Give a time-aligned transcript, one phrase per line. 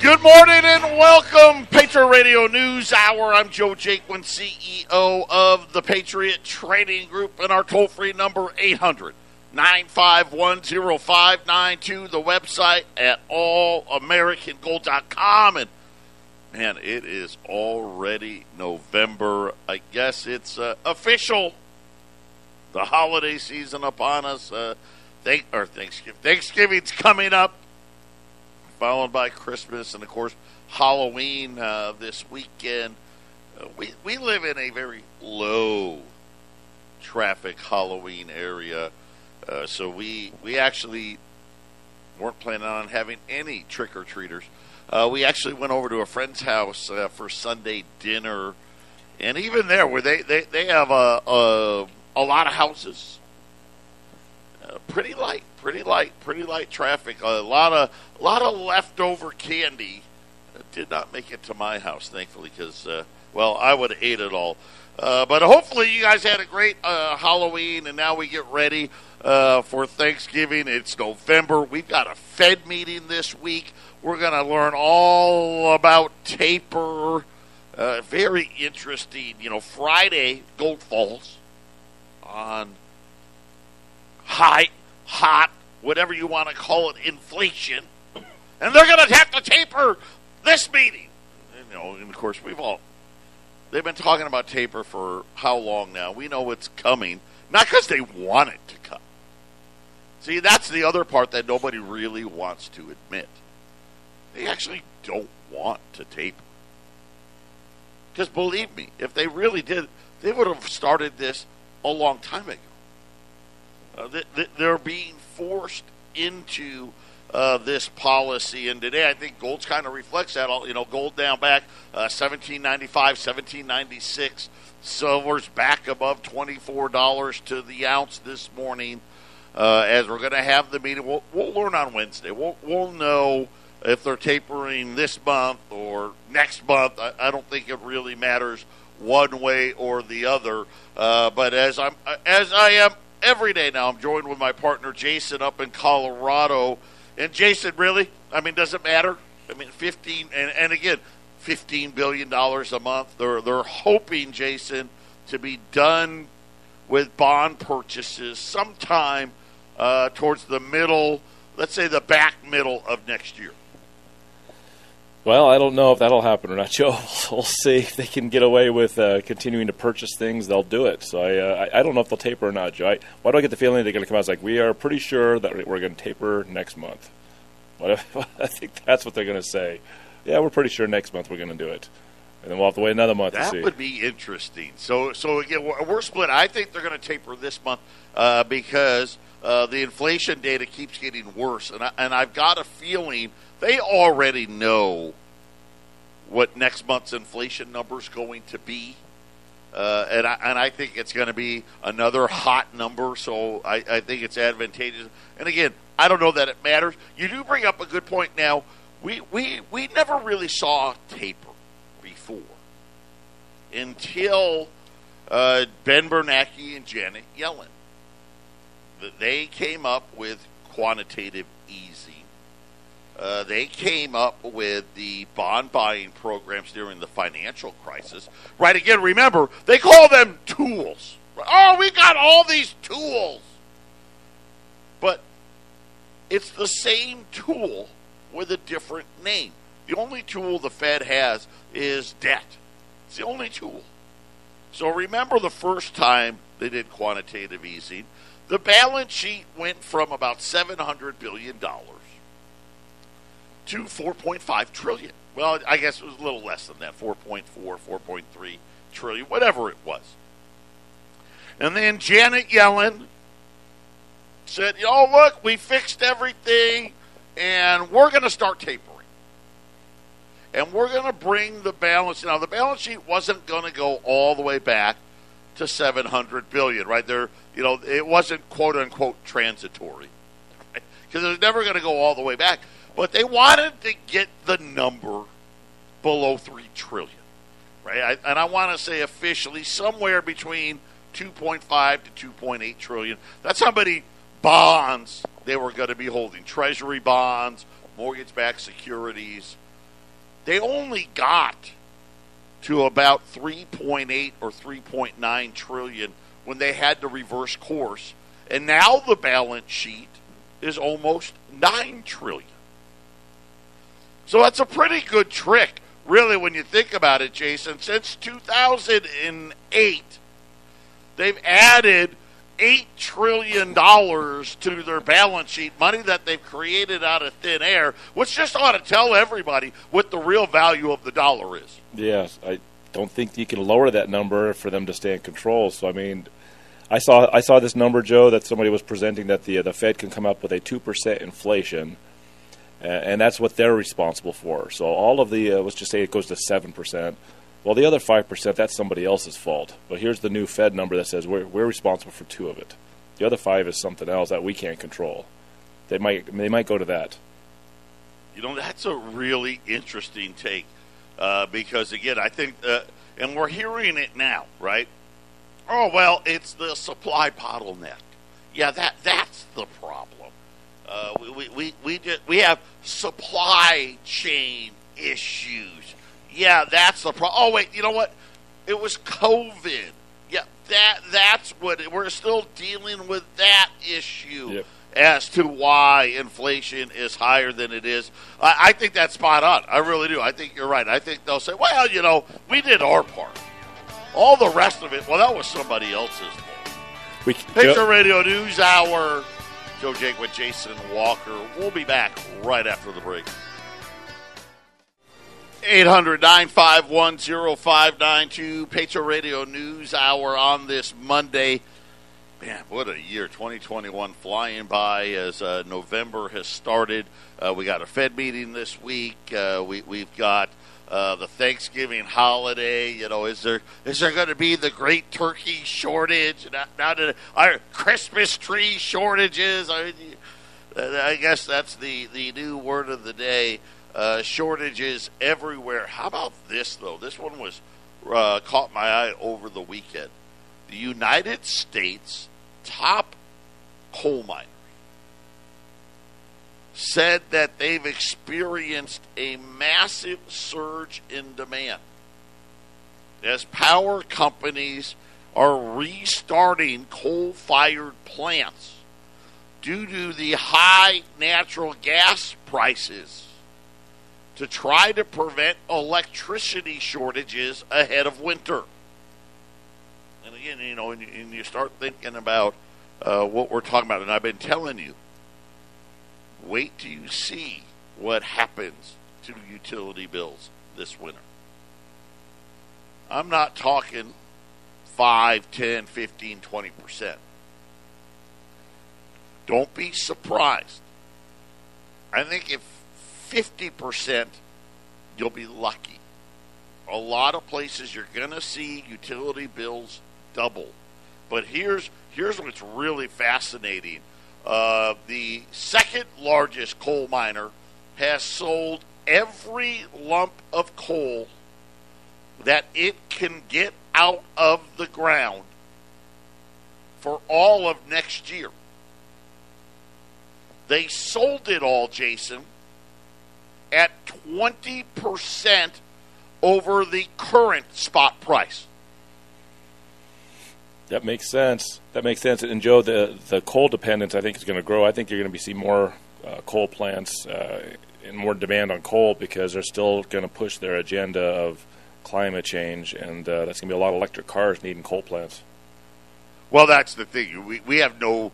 [0.00, 3.34] Good morning and welcome, Patriot Radio News Hour.
[3.34, 9.14] I'm Joe Jaquin, CEO of the Patriot Trading Group, and our toll free number 800
[9.52, 12.08] 951 0592.
[12.08, 15.56] The website at allamericangold.com.
[15.58, 15.68] And
[16.54, 19.52] man, it is already November.
[19.68, 21.52] I guess it's uh, official.
[22.72, 24.50] The holiday season upon us.
[24.50, 24.76] Uh,
[25.24, 26.22] thank, or Thanksgiving.
[26.22, 27.52] Thanksgiving's coming up
[28.80, 30.34] followed by Christmas and, of course,
[30.68, 32.94] Halloween uh, this weekend.
[33.60, 35.98] Uh, we, we live in a very low
[37.02, 38.90] traffic Halloween area,
[39.46, 41.18] uh, so we, we actually
[42.18, 44.44] weren't planning on having any trick or treaters.
[44.88, 48.54] Uh, we actually went over to a friend's house uh, for Sunday dinner,
[49.20, 53.18] and even there, where they, they, they have a, a, a lot of houses,
[54.88, 57.18] pretty light pretty light, pretty light traffic.
[57.22, 60.02] A lot of a lot of leftover candy.
[60.72, 64.20] Did not make it to my house, thankfully, because uh, well, I would have ate
[64.20, 64.56] it all.
[64.98, 68.90] Uh, but hopefully, you guys had a great uh, Halloween, and now we get ready
[69.24, 70.68] uh, for Thanksgiving.
[70.68, 71.62] It's November.
[71.62, 73.72] We've got a Fed meeting this week.
[74.02, 77.24] We're going to learn all about taper.
[77.76, 79.34] Uh, very interesting.
[79.40, 81.38] You know, Friday, gold falls
[82.22, 82.74] on
[84.30, 84.68] high
[85.06, 85.50] hot,
[85.82, 89.98] whatever you want to call it, inflation, and they're going to have to taper
[90.44, 91.08] this meeting.
[91.68, 92.80] You know, and of course, we've all
[93.70, 96.12] they've been talking about taper for how long now?
[96.12, 97.20] We know it's coming,
[97.50, 99.02] not because they want it to come.
[100.20, 103.28] See, that's the other part that nobody really wants to admit.
[104.34, 106.42] They actually don't want to taper.
[108.12, 109.88] Because believe me, if they really did,
[110.20, 111.46] they would have started this
[111.84, 112.60] a long time ago.
[113.96, 114.08] Uh,
[114.56, 116.92] they're being forced into
[117.32, 118.68] uh, this policy.
[118.68, 120.48] And today, I think gold's kind of reflects that.
[120.66, 121.62] You know, gold down back
[121.94, 124.48] uh, 1795, 1796.
[124.82, 129.00] Silver's back above $24 to the ounce this morning.
[129.54, 132.30] Uh, as we're going to have the meeting, we'll, we'll learn on Wednesday.
[132.30, 133.48] We'll, we'll know
[133.82, 136.98] if they're tapering this month or next month.
[136.98, 138.64] I, I don't think it really matters
[139.00, 140.66] one way or the other.
[140.96, 141.94] Uh, but as I'm
[142.26, 142.92] as I am
[143.22, 143.88] every day now.
[143.88, 146.78] I'm joined with my partner Jason up in Colorado.
[147.18, 148.10] And Jason, really?
[148.32, 149.16] I mean, does it matter?
[149.48, 150.98] I mean, 15 and, and again,
[151.40, 153.16] 15 billion dollars a month.
[153.18, 154.88] They're they're hoping Jason
[155.28, 156.28] to be done
[156.88, 159.32] with bond purchases sometime
[159.78, 161.22] uh, towards the middle,
[161.56, 163.52] let's say the back middle of next year.
[165.22, 166.98] Well, I don't know if that'll happen or not, Joe.
[167.30, 170.46] We'll see if they can get away with uh, continuing to purchase things.
[170.46, 171.02] They'll do it.
[171.02, 172.88] So I, uh, I, I, don't know if they'll taper or not, Joe.
[172.88, 174.58] I, why do I get the feeling they're going to come out It's like we
[174.58, 177.10] are pretty sure that we're going to taper next month?
[177.80, 179.80] What if, I think that's what they're going to say.
[180.26, 181.88] Yeah, we're pretty sure next month we're going to do it,
[182.42, 183.62] and then we'll have to wait another month that to see.
[183.62, 184.72] would be interesting.
[184.76, 186.28] So, so again, we're, we're split.
[186.28, 187.80] I think they're going to taper this month
[188.14, 192.64] uh, because uh, the inflation data keeps getting worse, and I, and I've got a
[192.64, 195.14] feeling they already know
[196.28, 198.96] what next month's inflation number is going to be.
[199.74, 203.84] Uh, and, I, and I think it's going to be another hot number, so I,
[203.88, 205.06] I think it's advantageous.
[205.38, 206.94] And again, I don't know that it matters.
[207.16, 208.64] You do bring up a good point now.
[209.02, 211.50] We, we, we never really saw taper
[212.02, 212.38] before
[213.72, 214.68] until
[215.30, 217.66] uh, Ben Bernanke and Janet Yellen.
[219.18, 222.19] They came up with quantitative easing
[223.20, 228.30] uh, they came up with the bond buying programs during the financial crisis.
[228.58, 231.18] Right, again, remember, they call them tools.
[231.36, 233.42] Oh, we got all these tools.
[235.00, 235.20] But
[236.30, 237.90] it's the same tool
[238.32, 239.52] with a different name.
[239.86, 242.56] The only tool the Fed has is debt.
[243.08, 243.82] It's the only tool.
[244.72, 248.04] So remember the first time they did quantitative easing,
[248.48, 251.58] the balance sheet went from about $700 billion
[253.70, 255.12] to 4.5 trillion.
[255.36, 258.56] Well, I guess it was a little less than that 4.4, 4.3
[258.92, 260.02] trillion, whatever it was.
[261.60, 263.06] And then Janet Yellen
[264.46, 266.92] said, Oh, look, we fixed everything
[267.36, 268.86] and we're going to start tapering.
[270.52, 272.24] And we're going to bring the balance.
[272.24, 274.96] Now, the balance sheet wasn't going to go all the way back
[275.56, 277.06] to 700 billion, right?
[277.06, 280.08] There, you know, it wasn't quote unquote transitory
[280.72, 280.82] because
[281.22, 281.24] right?
[281.24, 282.60] it was never going to go all the way back.
[282.96, 285.22] But they wanted to get the number
[286.02, 287.10] below three trillion,
[287.84, 288.00] right?
[288.24, 290.80] I, and I want to say officially somewhere between
[291.14, 293.18] 2.5 to 2.8 trillion.
[293.42, 294.04] That's how many
[294.42, 297.64] bonds they were going to be holding: treasury bonds,
[297.96, 299.56] mortgage-backed securities.
[300.44, 301.72] they only got
[302.62, 306.12] to about 3.8 or 3.9 trillion
[306.44, 308.14] when they had to reverse course.
[308.50, 310.08] And now the balance sheet
[310.60, 312.48] is almost 9 trillion.
[314.30, 317.80] So that's a pretty good trick, really, when you think about it, Jason.
[317.80, 320.04] Since 2008,
[321.16, 322.14] they've added
[322.56, 328.36] $8 trillion to their balance sheet, money that they've created out of thin air, which
[328.36, 331.80] just ought to tell everybody what the real value of the dollar is.
[331.92, 332.60] Yes, I
[332.92, 335.72] don't think you can lower that number for them to stay in control.
[335.72, 336.28] So, I mean,
[336.88, 339.72] I saw I saw this number, Joe, that somebody was presenting that the uh, the
[339.72, 341.96] Fed can come up with a two percent inflation,
[342.80, 344.70] and that's what they're responsible for.
[344.70, 347.16] So all of the uh, let's just say it goes to seven percent.
[347.64, 349.76] Well, the other five percent that's somebody else's fault.
[349.88, 352.74] But here's the new Fed number that says we're we're responsible for two of it.
[353.16, 355.26] The other five is something else that we can't control.
[355.88, 357.18] They might they might go to that.
[358.34, 360.64] You know, that's a really interesting take
[361.18, 362.80] uh, because again, I think, uh,
[363.18, 364.88] and we're hearing it now, right?
[365.68, 368.00] Oh well, it's the supply bottleneck.
[368.54, 370.19] Yeah, that that's the problem.
[370.90, 375.94] Uh, we, we, we, we, just, we have supply chain issues.
[376.32, 377.32] Yeah, that's the problem.
[377.36, 378.12] Oh wait, you know what?
[378.66, 379.90] It was COVID.
[380.30, 384.50] Yeah, that that's what it, we're still dealing with that issue.
[384.50, 388.10] Yep as to why inflation is higher than it is.
[388.40, 389.64] I, I, think that's spot on.
[389.68, 390.20] I really do.
[390.20, 390.86] I think you're right.
[390.88, 393.38] I think they'll say, well, you know, we did our part.
[394.14, 396.76] All the rest of it, well, that was somebody else's fault.
[397.26, 399.22] We, Picture Joe, Radio News Hour.
[399.80, 401.38] Joe Jaquin with Jason Walker.
[401.58, 403.24] We'll be back right after the break.
[405.66, 407.16] 800 951
[407.56, 408.66] 0592.
[408.66, 411.62] Patriot Radio News Hour on this Monday.
[412.42, 413.28] Man, what a year!
[413.28, 417.06] 2021 flying by as uh, November has started.
[417.38, 419.16] Uh, we got a Fed meeting this week.
[419.34, 420.50] Uh, we, we've got
[420.90, 422.92] uh, the Thanksgiving holiday.
[422.92, 426.48] You know, is there is there going to be the great turkey shortage?
[426.52, 429.70] Now, now that our Christmas tree shortages.
[429.70, 429.94] I, mean,
[430.76, 433.60] I guess that's the the new word of the day.
[433.94, 435.86] Uh, shortages everywhere.
[435.86, 436.96] How about this though?
[436.96, 437.60] This one was
[438.08, 440.10] uh, caught my eye over the weekend.
[440.68, 442.28] The United States
[442.62, 443.16] top
[443.92, 444.46] coal miners
[446.80, 451.80] said that they've experienced a massive surge in demand.
[453.22, 454.94] As power companies
[455.36, 458.76] are restarting coal fired plants
[459.60, 463.26] due to the high natural gas prices
[464.36, 468.62] to try to prevent electricity shortages ahead of winter.
[470.24, 472.54] And again, you know, and, you start thinking about
[473.02, 474.94] uh, what we're talking about, and I've been telling you,
[476.46, 477.64] wait till you see
[477.98, 478.94] what happens
[479.24, 481.20] to utility bills this winter.
[483.10, 484.14] I'm not talking
[484.96, 487.16] 5, 10, 15, 20%.
[489.46, 490.80] Don't be surprised.
[492.12, 492.60] I think if
[493.30, 494.26] 50%,
[495.16, 495.98] you'll be lucky.
[496.88, 500.00] A lot of places you're going to see utility bills
[500.34, 500.68] double.
[501.28, 504.00] But here's here's what's really fascinating.
[504.44, 507.50] Uh, the second largest coal miner
[507.96, 511.28] has sold every lump of coal
[512.44, 515.42] that it can get out of the ground
[517.00, 518.50] for all of next year.
[520.68, 522.44] They sold it all, Jason,
[523.72, 525.70] at 20%
[526.42, 528.66] over the current spot price.
[530.90, 531.80] That makes sense.
[531.92, 532.42] That makes sense.
[532.42, 534.84] And Joe, the the coal dependence I think is going to grow.
[534.84, 535.94] I think you're going to be see more
[536.26, 540.58] uh, coal plants uh, and more demand on coal because they're still going to push
[540.58, 541.64] their agenda of
[542.02, 545.02] climate change, and uh, that's going to be a lot of electric cars needing coal
[545.02, 545.42] plants.
[546.50, 547.46] Well, that's the thing.
[547.46, 548.32] We we have no.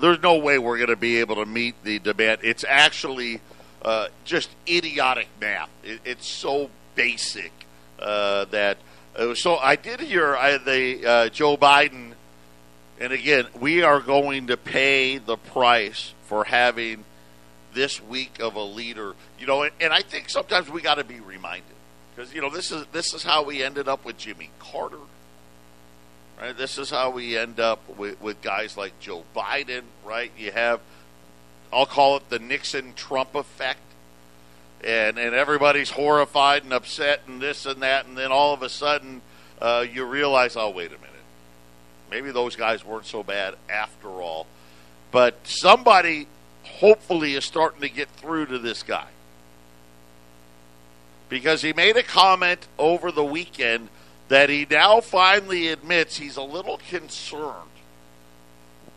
[0.00, 2.40] There's no way we're going to be able to meet the demand.
[2.44, 3.40] It's actually
[3.82, 5.70] uh, just idiotic math.
[5.82, 7.52] It, it's so basic
[7.98, 8.78] uh, that
[9.34, 12.12] so I did hear I, the uh, Joe Biden,
[13.00, 17.04] and again, we are going to pay the price for having
[17.72, 19.14] this weak of a leader.
[19.38, 21.64] You know, and, and I think sometimes we got to be reminded
[22.14, 24.98] because you know this is this is how we ended up with Jimmy Carter.
[26.38, 29.82] Right, this is how we end up with, with guys like Joe Biden.
[30.04, 30.80] Right, you have,
[31.72, 33.80] I'll call it the Nixon Trump effect
[34.84, 38.68] and and everybody's horrified and upset and this and that, and then all of a
[38.68, 39.22] sudden
[39.60, 41.10] uh, you realize, oh wait a minute,
[42.10, 44.46] maybe those guys weren't so bad after all.
[45.10, 46.28] But somebody
[46.64, 49.08] hopefully is starting to get through to this guy.
[51.28, 53.88] because he made a comment over the weekend
[54.28, 57.70] that he now finally admits he's a little concerned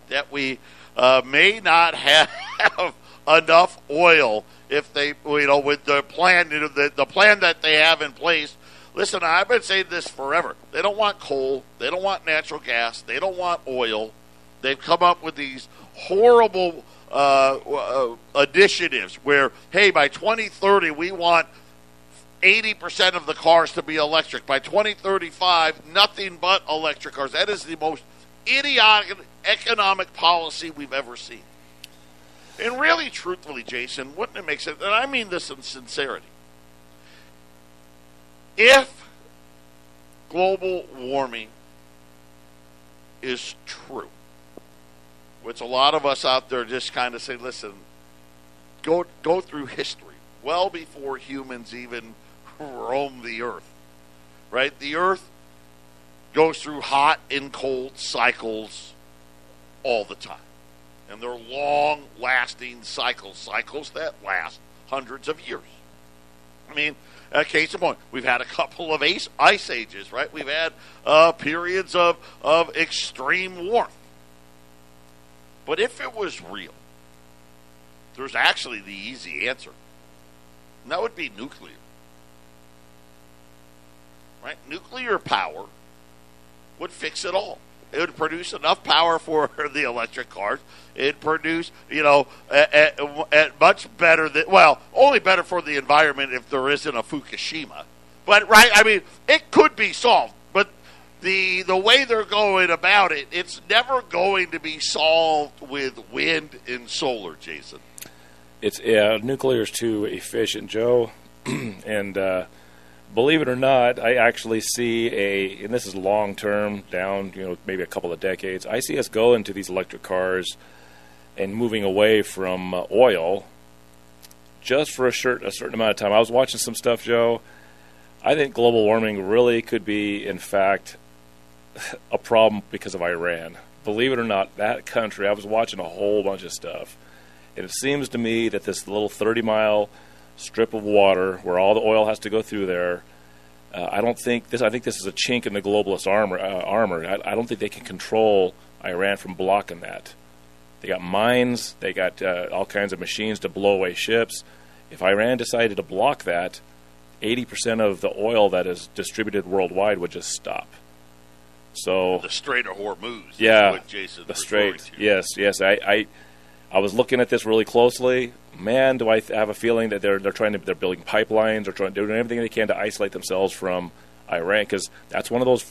[0.10, 0.60] that we
[0.98, 2.94] uh, may not have
[3.30, 7.62] enough oil if they, you know, with the plan, you know, the, the plan that
[7.62, 8.56] they have in place.
[8.96, 10.56] Listen, I've been saying this forever.
[10.72, 11.64] They don't want coal.
[11.78, 13.02] They don't want natural gas.
[13.02, 14.12] They don't want oil.
[14.62, 21.48] They've come up with these horrible uh, uh, initiatives where, hey, by 2030, we want
[22.42, 24.46] 80% of the cars to be electric.
[24.46, 27.32] By 2035, nothing but electric cars.
[27.34, 28.04] That is the most
[28.48, 31.42] idiotic economic policy we've ever seen.
[32.60, 34.82] And really, truthfully, Jason, wouldn't it make sense?
[34.82, 36.25] And I mean this in sincerity.
[38.58, 39.06] If
[40.30, 41.48] global warming
[43.22, 44.10] is true,
[45.42, 47.74] which a lot of us out there just kind of say, listen,
[48.82, 52.16] go go through history, well before humans even
[52.60, 53.72] roam the earth.
[54.51, 54.78] Right?
[54.78, 55.30] The earth
[56.34, 58.94] goes through hot and cold cycles
[59.84, 60.39] all the time.
[61.10, 65.62] And they're long lasting cycles, cycles that last hundreds of years.
[66.70, 66.96] I mean,
[67.32, 70.32] a case in point, we've had a couple of ice, ice ages, right?
[70.32, 70.74] We've had
[71.06, 73.94] uh, periods of, of extreme warmth.
[75.66, 76.74] But if it was real,
[78.16, 79.72] there's actually the easy answer.
[80.84, 81.74] And that would be nuclear.
[84.44, 84.58] Right?
[84.68, 85.66] Nuclear power
[86.80, 87.60] would fix it all.
[87.91, 90.60] It would produce enough power for the electric cars.
[90.96, 93.00] It'd produce, you know, at,
[93.31, 97.84] at much better than, well, only better for the environment if there isn't a Fukushima.
[98.25, 100.69] But, right, I mean, it could be solved but
[101.22, 106.60] the the way they're going about it, it's never going to be solved with wind
[106.67, 107.79] and solar, Jason.
[108.62, 111.12] It's yeah, nuclear is too efficient, Joe.
[111.46, 112.46] and uh,
[113.13, 117.44] believe it or not, I actually see a, and this is long term, down you
[117.44, 118.66] know maybe a couple of decades.
[118.66, 120.58] I see us go into these electric cars
[121.38, 123.46] and moving away from uh, oil
[124.62, 126.12] just for a, short, a certain amount of time.
[126.12, 127.42] I was watching some stuff, Joe.
[128.24, 130.98] I think global warming really could be, in fact,
[132.12, 133.58] a problem because of Iran.
[133.86, 136.98] Believe it or not, that country, I was watching a whole bunch of stuff,
[137.56, 139.89] and it seems to me that this little 30 mile
[140.39, 143.03] strip of water where all the oil has to go through there.
[143.74, 144.62] Uh, I don't think this.
[144.62, 146.39] I think this is a chink in the globalist armor.
[146.39, 147.05] Uh, armor.
[147.05, 150.13] I, I, don't think they can control Iran from blocking that.
[150.81, 151.75] They got mines.
[151.79, 154.43] They got uh, all kinds of machines to blow away ships.
[154.89, 156.62] If Iran decided to block that,
[157.22, 160.67] 80% of the oil that is distributed worldwide would just stop.
[161.74, 163.34] So the Strait of Hormuz.
[163.38, 164.91] Yeah, Jason the Strait.
[164.98, 165.62] Yes, yes.
[165.62, 166.08] I, I,
[166.72, 168.34] I was looking at this really closely.
[168.58, 171.72] Man, do I have a feeling that they're they're trying to they're building pipelines or
[171.72, 173.92] trying doing everything they can to isolate themselves from
[174.32, 175.66] Iran because that's one of those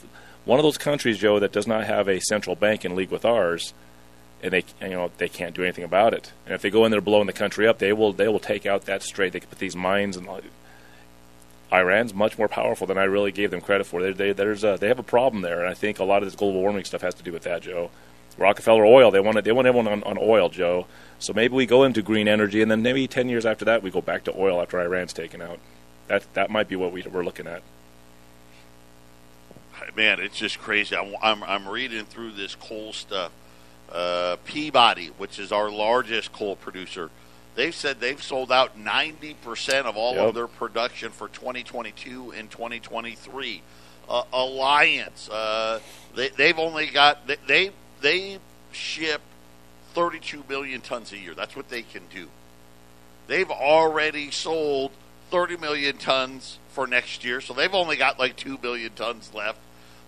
[0.44, 3.24] one of those countries, Joe, that does not have a central bank in league with
[3.24, 3.74] ours,
[4.42, 6.32] and they you know they can't do anything about it.
[6.46, 8.66] And if they go in there blowing the country up, they will they will take
[8.66, 9.32] out that strait.
[9.32, 10.26] They can put these mines and
[11.70, 14.02] Iran's much more powerful than I really gave them credit for.
[14.02, 16.26] They, they, there's a, they have a problem there, and I think a lot of
[16.26, 17.90] this global warming stuff has to do with that, Joe.
[18.38, 20.86] Rockefeller Oil, they want they want everyone on, on oil, Joe.
[21.18, 23.90] So maybe we go into green energy, and then maybe ten years after that, we
[23.90, 25.58] go back to oil after Iran's taken out.
[26.06, 27.62] That that might be what we, we're looking at.
[29.96, 30.96] Man, it's just crazy.
[30.96, 33.32] I'm I'm, I'm reading through this coal stuff.
[33.90, 37.10] Uh, Peabody, which is our largest coal producer,
[37.54, 40.28] they've said they've sold out 90% of all yep.
[40.28, 43.62] of their production for 2022 and 2023.
[44.08, 45.80] Uh, Alliance, uh,
[46.14, 48.38] they, they've only got, they, they, they
[48.72, 49.20] ship
[49.94, 51.34] 32 million tons a year.
[51.34, 52.28] That's what they can do.
[53.26, 54.92] They've already sold
[55.30, 59.58] 30 million tons for next year, so they've only got like 2 billion tons left.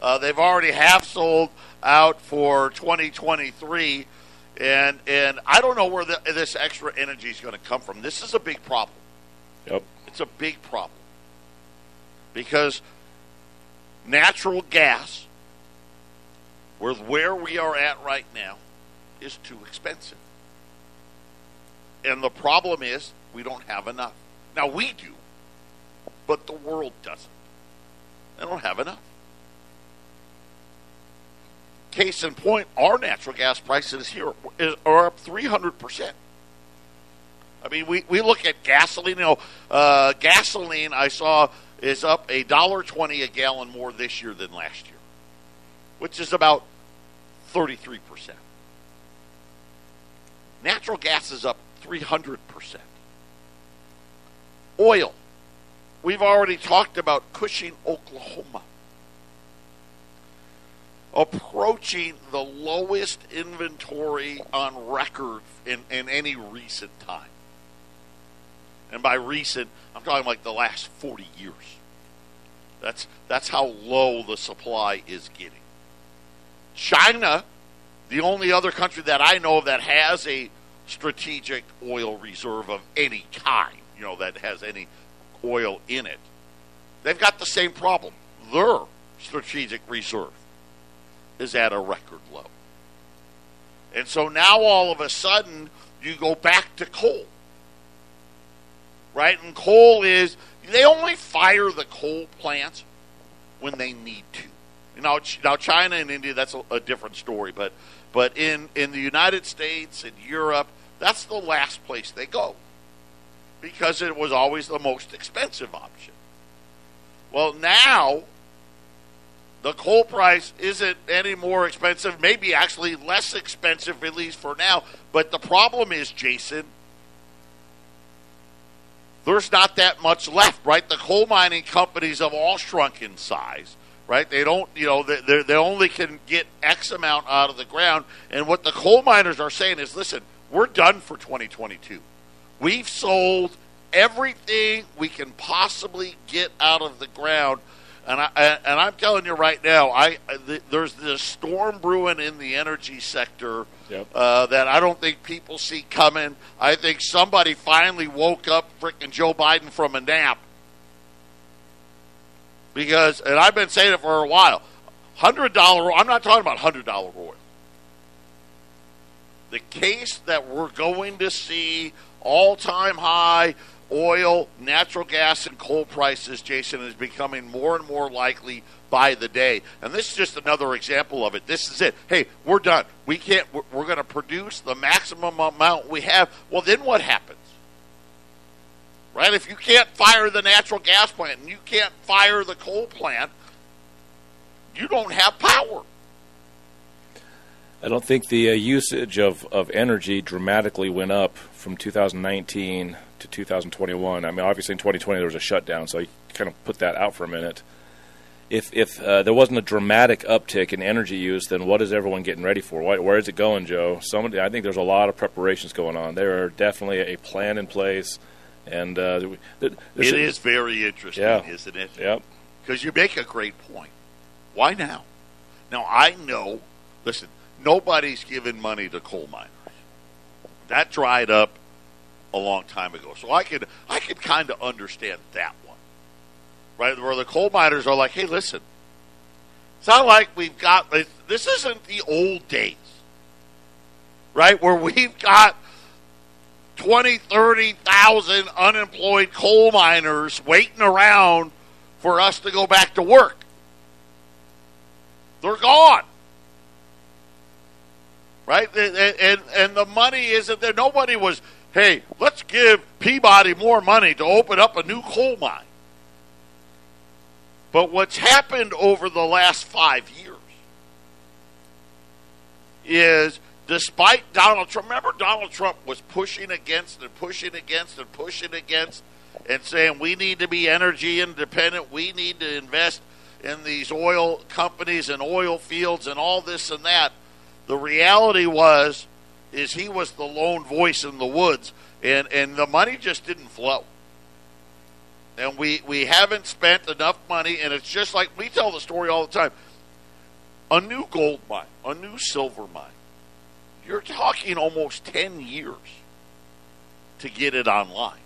[0.01, 1.51] Uh, they've already half sold
[1.83, 4.07] out for 2023
[4.61, 8.03] and and I don't know where the, this extra energy is going to come from.
[8.03, 8.97] This is a big problem.
[9.67, 10.99] Yep, it's a big problem
[12.35, 12.83] because
[14.07, 15.27] natural gas,
[16.81, 18.57] with where we are at right now,
[19.21, 20.19] is too expensive,
[22.05, 24.15] and the problem is we don't have enough.
[24.57, 25.13] Now we do,
[26.27, 27.29] but the world doesn't.
[28.39, 29.01] They don't have enough.
[31.91, 34.33] Case in point, our natural gas prices here
[34.87, 36.13] are up 300%.
[37.63, 39.19] I mean, we, we look at gasoline.
[39.19, 39.39] You know,
[39.71, 41.49] uh, gasoline I saw
[41.83, 44.97] is up a dollar twenty a gallon more this year than last year,
[46.01, 46.65] which is about
[47.47, 48.39] thirty three percent.
[50.65, 52.83] Natural gas is up three hundred percent.
[54.79, 55.15] Oil
[56.03, 58.63] we've already talked about Cushing, Oklahoma,
[61.15, 67.29] approaching the lowest inventory on record in, in any recent time.
[68.93, 71.55] And by recent, I'm talking like the last 40 years.
[72.81, 75.59] That's that's how low the supply is getting.
[76.75, 77.45] China,
[78.09, 80.51] the only other country that I know of that has a
[80.87, 84.89] strategic oil reserve of any kind, you know, that has any
[85.45, 86.19] oil in it.
[87.03, 88.15] They've got the same problem.
[88.53, 88.81] Their
[89.19, 90.33] strategic reserve
[91.39, 92.47] is at a record low.
[93.95, 95.71] And so now all of a sudden
[96.03, 97.27] you go back to coal.
[99.15, 99.43] Right?
[99.43, 100.37] And coal is
[100.71, 102.85] they only fire the coal plants
[103.61, 104.50] when they need to.
[105.01, 107.53] Now, now China and India, that's a, a different story.
[107.53, 107.73] But
[108.13, 112.57] but in in the United States and Europe, that's the last place they go
[113.61, 116.15] because it was always the most expensive option.
[117.33, 118.25] Well, now
[119.63, 124.85] the coal price isn't any more expensive, maybe actually less expensive, at least for now.
[125.13, 126.65] But the problem is, Jason,
[129.25, 130.89] there's not that much left, right?
[130.89, 133.77] The coal mining companies have all shrunk in size,
[134.11, 134.29] right?
[134.29, 138.05] They don't, you know, they, they only can get X amount out of the ground.
[138.29, 142.01] And what the coal miners are saying is, listen, we're done for 2022.
[142.59, 143.57] We've sold
[143.93, 147.61] everything we can possibly get out of the ground.
[148.05, 150.19] And I and I'm telling you right now, I
[150.71, 154.07] there's this storm brewing in the energy sector Yep.
[154.15, 156.37] uh, that I don't think people see coming.
[156.61, 160.39] I think somebody finally woke up freaking Joe Biden from a nap.
[162.75, 164.63] Because, and I've been saying it for a while,
[165.17, 165.93] hundred dollar.
[165.93, 167.35] I'm not talking about hundred dollar oil.
[169.51, 173.57] The case that we're going to see all time high
[173.93, 179.29] oil, natural gas, and coal prices, Jason, is becoming more and more likely by the
[179.29, 179.63] day.
[179.83, 181.47] And this is just another example of it.
[181.47, 181.95] This is it.
[182.09, 182.85] Hey, we're done.
[183.07, 183.53] We can't.
[183.53, 186.31] We're, we're going to produce the maximum amount we have.
[186.51, 187.39] Well, then what happens?
[189.15, 189.35] Right?
[189.35, 193.31] If you can't fire the natural gas plant and you can't fire the coal plant,
[194.75, 195.83] you don't have power.
[197.83, 203.29] I don't think the uh, usage of, of energy dramatically went up from 2019 to
[203.29, 204.25] 2021.
[204.25, 206.97] I mean, obviously in 2020 there was a shutdown, so you kind of put that
[206.97, 207.63] out for a minute.
[208.51, 212.23] If if uh, there wasn't a dramatic uptick in energy use, then what is everyone
[212.23, 212.83] getting ready for?
[212.83, 214.01] Why, where is it going, Joe?
[214.03, 216.17] Somebody, I think there's a lot of preparations going on.
[216.17, 218.19] There are definitely a plan in place,
[218.71, 219.21] and uh,
[219.61, 221.47] It is very interesting, Yeah.
[221.47, 221.91] isn't it?
[221.99, 222.23] Yep.
[222.63, 223.91] Because you make a great point.
[224.55, 225.05] Why now?
[225.71, 226.61] Now I know.
[227.05, 227.29] Listen,
[227.65, 229.49] nobody's giving money to coal miners.
[230.69, 231.51] That dried up
[232.33, 233.15] a long time ago.
[233.17, 235.77] So I could I could kind of understand that one,
[236.79, 236.99] right?
[236.99, 238.61] Where the coal miners are like, hey, listen,
[239.79, 240.91] it's not like we've got
[241.29, 242.77] this isn't the old days,
[244.35, 244.61] right?
[244.61, 245.57] Where we've got
[246.81, 251.53] 20, 30,000 unemployed coal miners waiting around
[251.99, 253.37] for us to go back to work.
[255.43, 256.05] They're gone.
[258.47, 258.75] Right?
[258.75, 260.73] And, and, and the money isn't there.
[260.73, 261.43] Nobody was,
[261.75, 265.65] hey, let's give Peabody more money to open up a new coal mine.
[267.73, 270.37] But what's happened over the last five years
[272.87, 273.39] is
[273.71, 279.05] despite Donald Trump, remember Donald Trump was pushing against and pushing against and pushing against
[279.49, 283.01] and saying we need to be energy independent, we need to invest
[283.45, 287.13] in these oil companies and oil fields and all this and that.
[287.69, 289.07] The reality was
[289.53, 293.51] is he was the lone voice in the woods and, and the money just didn't
[293.51, 293.85] flow.
[295.39, 299.09] And we, we haven't spent enough money and it's just like we tell the story
[299.09, 299.53] all the time.
[300.73, 302.91] A new gold mine, a new silver mine.
[303.87, 305.75] You're talking almost 10 years
[307.21, 308.19] to get it online.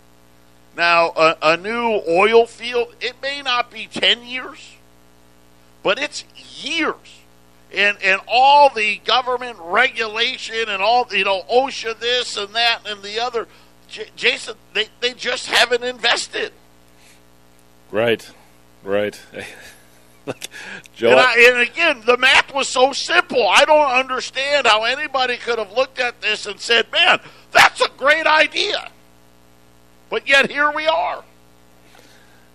[0.76, 4.74] Now, a, a new oil field, it may not be 10 years,
[5.82, 6.24] but it's
[6.62, 7.20] years.
[7.72, 13.02] And, and all the government regulation and all, you know, OSHA this and that and
[13.02, 13.48] the other,
[13.88, 16.52] J- Jason, they, they just haven't invested.
[17.90, 18.28] Right.
[18.82, 19.20] Right.
[20.26, 20.48] like,
[20.94, 23.46] Joe, And, I, and again, the math was so simple.
[23.48, 27.20] I don't understand how anybody could have looked at this and said, man,
[27.52, 28.90] that's a great idea.
[30.08, 31.24] But yet here we are.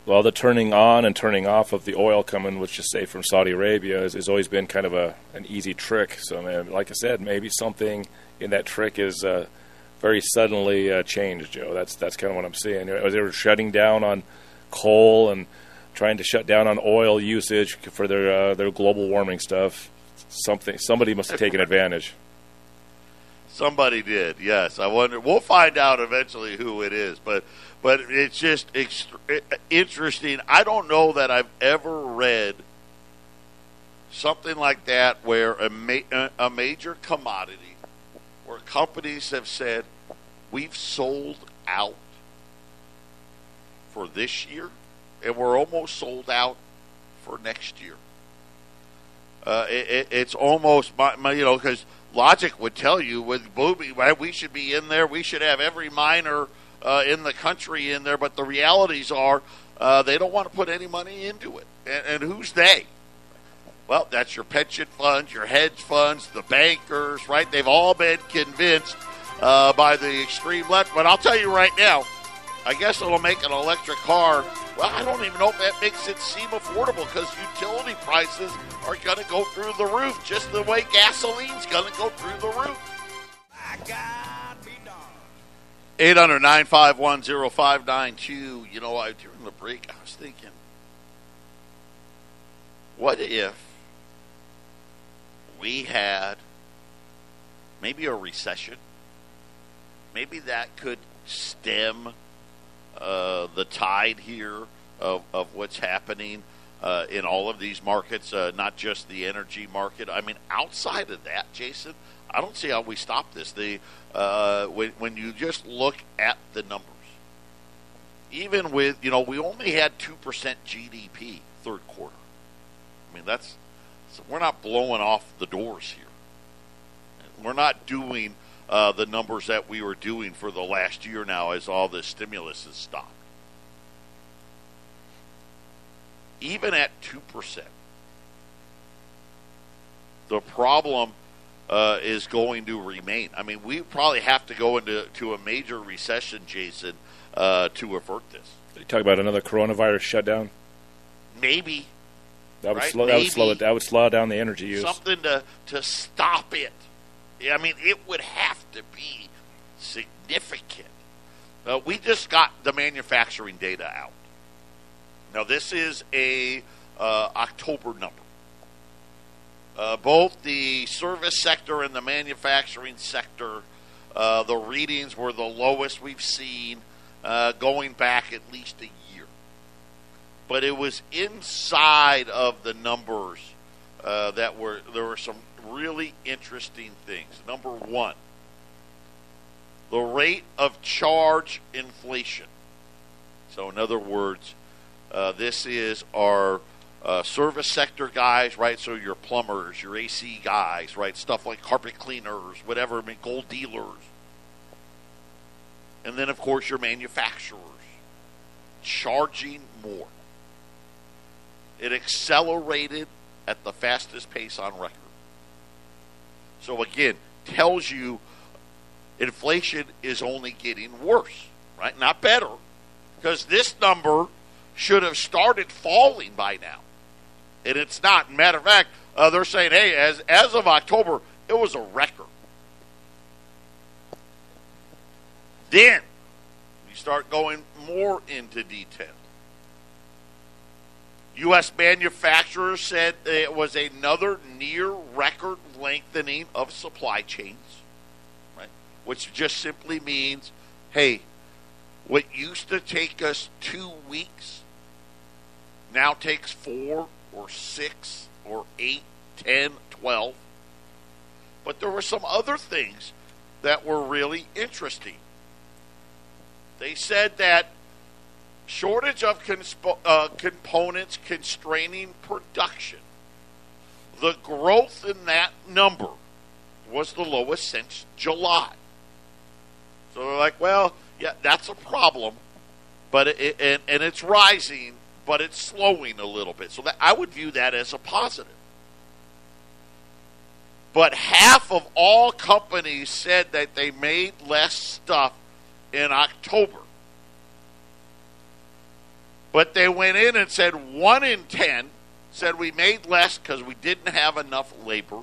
[0.06, 3.22] Well, the turning on and turning off of the oil coming, let's just say from
[3.24, 6.18] Saudi Arabia, has, has always been kind of a an easy trick.
[6.20, 8.08] So, man, like I said, maybe something
[8.40, 9.46] in that trick is uh,
[10.00, 11.76] very suddenly uh, changed, Joe.
[11.76, 12.88] That's that's kind of what I'm seeing.
[12.88, 14.24] They were shutting down on
[14.72, 15.46] coal and
[15.94, 19.90] trying to shut down on oil usage for their uh, their global warming stuff.
[20.30, 22.14] Something somebody must have taken advantage.
[23.52, 24.80] Somebody did, yes.
[24.80, 25.20] I wonder.
[25.20, 27.44] We'll find out eventually who it is, but
[27.82, 29.08] but it's just ext-
[29.70, 30.40] interesting.
[30.48, 32.56] I don't know that I've ever read
[34.12, 37.76] something like that where a ma- a major commodity,
[38.46, 39.86] where companies have said
[40.52, 41.96] we've sold out
[43.92, 44.70] for this year,
[45.24, 46.58] and we're almost sold out
[47.24, 47.96] for next year.
[49.46, 53.54] Uh, it, it, it's almost my, my you know because logic would tell you with
[53.56, 55.08] Booby, right, we should be in there.
[55.08, 56.48] We should have every miner
[56.82, 58.18] uh, in the country in there.
[58.18, 59.42] But the realities are
[59.80, 61.68] uh, they don't want to put any money into it.
[61.86, 62.86] And, and who's they?
[63.88, 67.52] Well, that's your pension funds, your hedge funds, the bankers, right?
[67.52, 68.96] They've all been convinced
[69.42, 70.94] uh, by the extreme left.
[70.94, 72.06] But I'll tell you right now,
[72.66, 74.46] I guess it'll make an electric car.
[74.80, 78.50] Well, I don't even know if that makes it seem affordable because utility prices
[78.88, 82.40] are going to go through the roof, just the way gasoline's going to go through
[82.40, 82.80] the roof.
[86.00, 88.68] 800 951 0592.
[88.72, 90.52] You know, I, during the break, I was thinking,
[92.96, 93.62] what if
[95.60, 96.38] we had
[97.82, 98.78] maybe a recession?
[100.16, 102.14] Maybe that could stem
[103.00, 104.64] uh, the tide here
[105.00, 106.44] of, of what's happening
[106.82, 110.10] uh, in all of these markets, uh, not just the energy market.
[110.10, 111.94] I mean, outside of that, Jason,
[112.32, 113.52] I don't see how we stop this.
[113.52, 113.80] The
[114.14, 116.88] uh, when, when you just look at the numbers,
[118.32, 122.16] even with you know we only had two percent GDP third quarter.
[123.12, 123.56] I mean that's
[124.12, 126.06] so we're not blowing off the doors here.
[127.44, 128.36] We're not doing
[128.70, 132.04] uh, the numbers that we were doing for the last year now as all the
[132.04, 133.12] stimulus has stopped.
[136.40, 137.60] Even at 2%,
[140.30, 141.12] the problem
[141.70, 143.30] uh, is going to remain.
[143.36, 146.94] I mean, we probably have to go into to a major recession, Jason,
[147.34, 148.54] uh, to avert this.
[148.78, 150.52] You talk about another coronavirus shutdown.
[151.42, 151.88] Maybe
[152.62, 152.92] that would right?
[152.92, 153.06] slow.
[153.08, 153.60] That would slow it.
[153.60, 154.82] That would slow down the energy use.
[154.82, 156.72] Something to to stop it.
[157.42, 159.30] I mean, it would have to be
[159.80, 160.88] significant.
[161.66, 164.12] Uh, we just got the manufacturing data out.
[165.34, 166.64] Now, this is a
[167.00, 168.16] uh, October number.
[169.78, 173.62] Uh, both the service sector and the manufacturing sector,
[174.16, 176.82] uh, the readings were the lowest we've seen
[177.24, 179.26] uh, going back at least a year.
[180.48, 183.40] But it was inside of the numbers
[184.90, 187.42] there were some really interesting things.
[187.48, 188.16] Number one,
[189.90, 192.48] the rate of charge inflation.
[193.52, 194.54] So, in other words,
[195.12, 196.62] uh, this is our
[197.04, 198.80] uh, service sector guys, right?
[198.80, 201.18] So, your plumbers, your AC guys, right?
[201.18, 203.98] Stuff like carpet cleaners, whatever, I mean, gold dealers.
[206.06, 207.60] And then, of course, your manufacturers
[208.84, 210.08] charging more.
[211.80, 213.08] It accelerated
[213.50, 214.96] at the fastest pace on record.
[216.62, 218.20] So again, tells you
[219.18, 221.48] inflation is only getting worse,
[221.80, 222.00] right?
[222.00, 222.52] Not better,
[223.16, 224.28] because this number
[224.76, 226.82] should have started falling by now,
[227.66, 228.32] and it's not.
[228.32, 232.28] Matter of fact, uh, they're saying, hey, as as of October, it was a record.
[235.72, 236.02] Then
[236.88, 239.08] you start going more into detail.
[241.38, 241.72] U.S.
[241.78, 247.82] manufacturers said it was another near record lengthening of supply chains,
[248.58, 248.68] right?
[249.06, 250.52] Which just simply means,
[250.92, 251.22] hey,
[252.08, 254.62] what used to take us two weeks
[255.94, 259.04] now takes four or six or eight,
[259.38, 260.36] ten, twelve.
[261.64, 263.14] But there were some other things
[263.62, 265.18] that were really interesting.
[266.80, 267.68] They said that
[268.70, 273.00] shortage of conspo- uh, components constraining production.
[274.22, 276.10] The growth in that number
[276.90, 278.74] was the lowest since July.
[280.14, 282.36] So they're like, well, yeah, that's a problem,
[283.10, 284.94] but it, and, and it's rising,
[285.26, 286.72] but it's slowing a little bit.
[286.72, 288.54] So that, I would view that as a positive.
[290.94, 295.34] But half of all companies said that they made less stuff
[295.92, 296.80] in October.
[299.52, 301.90] But they went in and said one in ten
[302.32, 305.22] said we made less because we didn't have enough labor.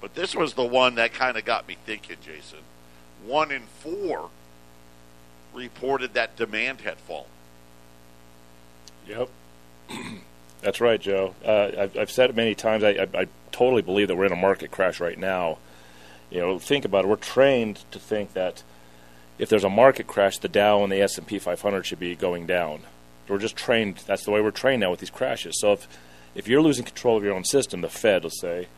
[0.00, 2.58] But this was the one that kind of got me thinking, Jason.
[3.24, 4.30] One in four
[5.54, 7.26] reported that demand had fallen.
[9.08, 9.30] Yep.
[10.60, 11.34] That's right, Joe.
[11.44, 12.84] Uh, I've, I've, said it many times.
[12.84, 15.58] I, I, I, totally believe that we're in a market crash right now.
[16.30, 17.08] You know, think about it.
[17.08, 18.62] We're trained to think that
[19.38, 22.80] if there's a market crash, the Dow and the S&P 500 should be going down.
[23.28, 24.02] We're just trained.
[24.06, 25.60] That's the way we're trained now with these crashes.
[25.60, 25.88] So if
[26.34, 28.68] if you're losing control of your own system, the Fed, let's say,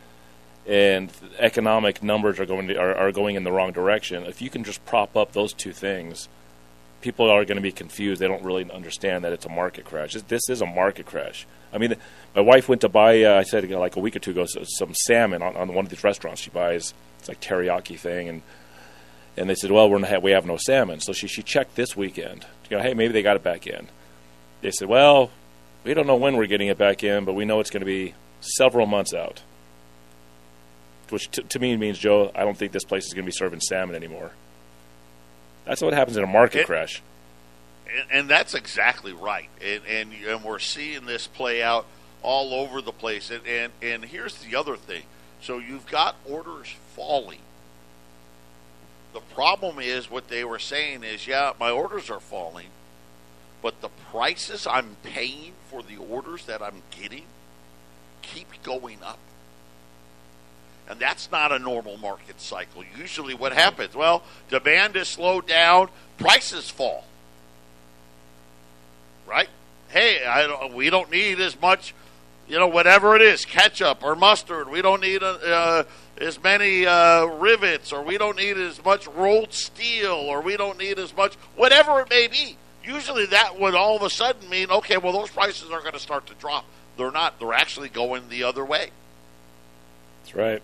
[0.66, 4.50] and economic numbers are going to, are, are going in the wrong direction, if you
[4.50, 6.28] can just prop up those two things,
[7.00, 8.20] people are going to be confused.
[8.20, 10.14] They don't really understand that it's a market crash.
[10.14, 11.46] This is a market crash.
[11.72, 11.94] I mean,
[12.34, 13.22] my wife went to buy.
[13.22, 15.74] Uh, I said you know, like a week or two ago some salmon on, on
[15.74, 16.40] one of these restaurants.
[16.40, 18.42] She buys it's like teriyaki thing, and
[19.36, 21.00] and they said, well, we're have, we have no salmon.
[21.00, 22.46] So she she checked this weekend.
[22.70, 23.88] You know, hey, maybe they got it back in.
[24.62, 25.30] They said, well,
[25.84, 27.86] we don't know when we're getting it back in, but we know it's going to
[27.86, 29.42] be several months out.
[31.10, 33.36] Which t- to me means, Joe, I don't think this place is going to be
[33.36, 34.32] serving salmon anymore.
[35.64, 37.02] That's what happens in a market it, crash.
[37.94, 39.48] And, and, that's exactly right.
[39.64, 41.86] And, and, and we're seeing this play out
[42.22, 43.30] all over the place.
[43.30, 45.04] And, and and here's the other thing.
[45.40, 47.40] So you've got orders falling.
[49.12, 52.66] The problem is what they were saying is, yeah, my orders are falling,
[53.62, 57.24] but the prices I'm paying for the orders that I'm getting
[58.22, 59.18] keep going up.
[60.88, 62.84] And that's not a normal market cycle.
[62.96, 63.94] Usually, what happens?
[63.94, 67.04] Well, demand is slowed down, prices fall.
[69.26, 69.48] Right?
[69.88, 71.92] Hey, I we don't need as much,
[72.48, 74.68] you know, whatever it is, ketchup or mustard.
[74.68, 75.82] We don't need uh,
[76.18, 80.78] as many uh, rivets, or we don't need as much rolled steel, or we don't
[80.78, 84.70] need as much, whatever it may be usually that would all of a sudden mean,
[84.70, 86.64] okay, well, those prices are going to start to drop.
[86.96, 87.38] They're not.
[87.38, 88.90] They're actually going the other way.
[90.22, 90.62] That's right.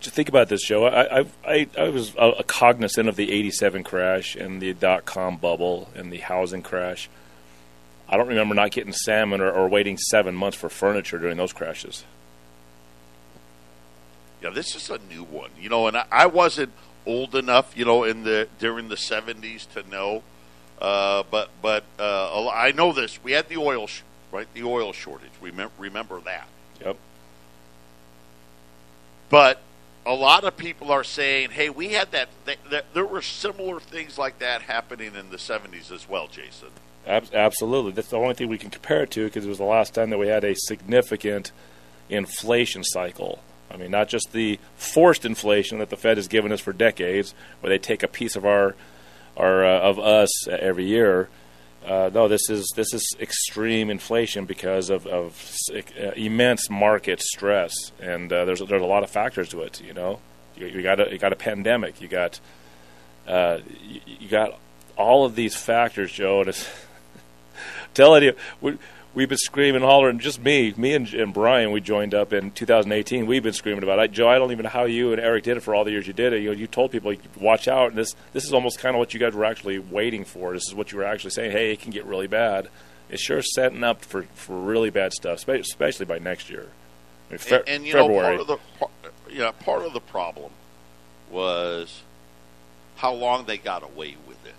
[0.00, 0.86] Just think about this, Joe.
[0.86, 5.88] I, I, I, was a, cognizant of the 87 crash and the dot com bubble
[5.94, 7.08] and the housing crash.
[8.08, 11.52] I don't remember not getting salmon or, or waiting seven months for furniture during those
[11.52, 12.04] crashes.
[14.42, 15.50] Yeah, this is a new one.
[15.58, 16.72] You know, and I, I wasn't
[17.06, 20.22] old enough, you know, in the during the 70s to know
[20.80, 23.22] uh, but but uh, I know this.
[23.22, 24.46] We had the oil, sh- right?
[24.54, 25.30] The oil shortage.
[25.40, 26.48] Remember, remember that.
[26.84, 26.96] Yep.
[29.28, 29.60] But
[30.04, 32.28] a lot of people are saying, "Hey, we had that.
[32.44, 36.68] Th- th- there were similar things like that happening in the '70s as well, Jason."
[37.06, 37.92] Ab- absolutely.
[37.92, 40.10] That's the only thing we can compare it to because it was the last time
[40.10, 41.52] that we had a significant
[42.08, 43.40] inflation cycle.
[43.70, 47.34] I mean, not just the forced inflation that the Fed has given us for decades,
[47.60, 48.76] where they take a piece of our
[49.36, 51.28] or uh, of us every year.
[51.86, 57.72] Uh, no, this is this is extreme inflation because of, of uh, immense market stress,
[58.00, 59.80] and uh, there's there's a lot of factors to it.
[59.80, 60.18] You know,
[60.56, 62.40] you, you got a you got a pandemic, you got
[63.28, 64.58] uh, you, you, got
[64.96, 66.40] all of these factors, Joe.
[66.40, 66.68] And it's
[67.94, 68.78] telling you,
[69.16, 70.20] we've been screaming, hollering.
[70.20, 73.26] Just me, me and, and Brian, we joined up in 2018.
[73.26, 74.12] We've been screaming about it.
[74.12, 76.06] Joe, I don't even know how you and Eric did it for all the years
[76.06, 76.42] you did it.
[76.42, 77.88] You, know, you told people, watch out.
[77.88, 80.52] And this this is almost kind of what you guys were actually waiting for.
[80.52, 81.50] This is what you were actually saying.
[81.50, 82.68] Hey, it can get really bad.
[83.08, 86.68] It's sure setting up for, for really bad stuff, especially by next year.
[87.28, 88.36] I mean, fe- and, and, you February.
[88.36, 88.90] know, part of
[89.26, 90.52] the yeah, part of the problem
[91.30, 92.02] was
[92.96, 94.54] how long they got away with it.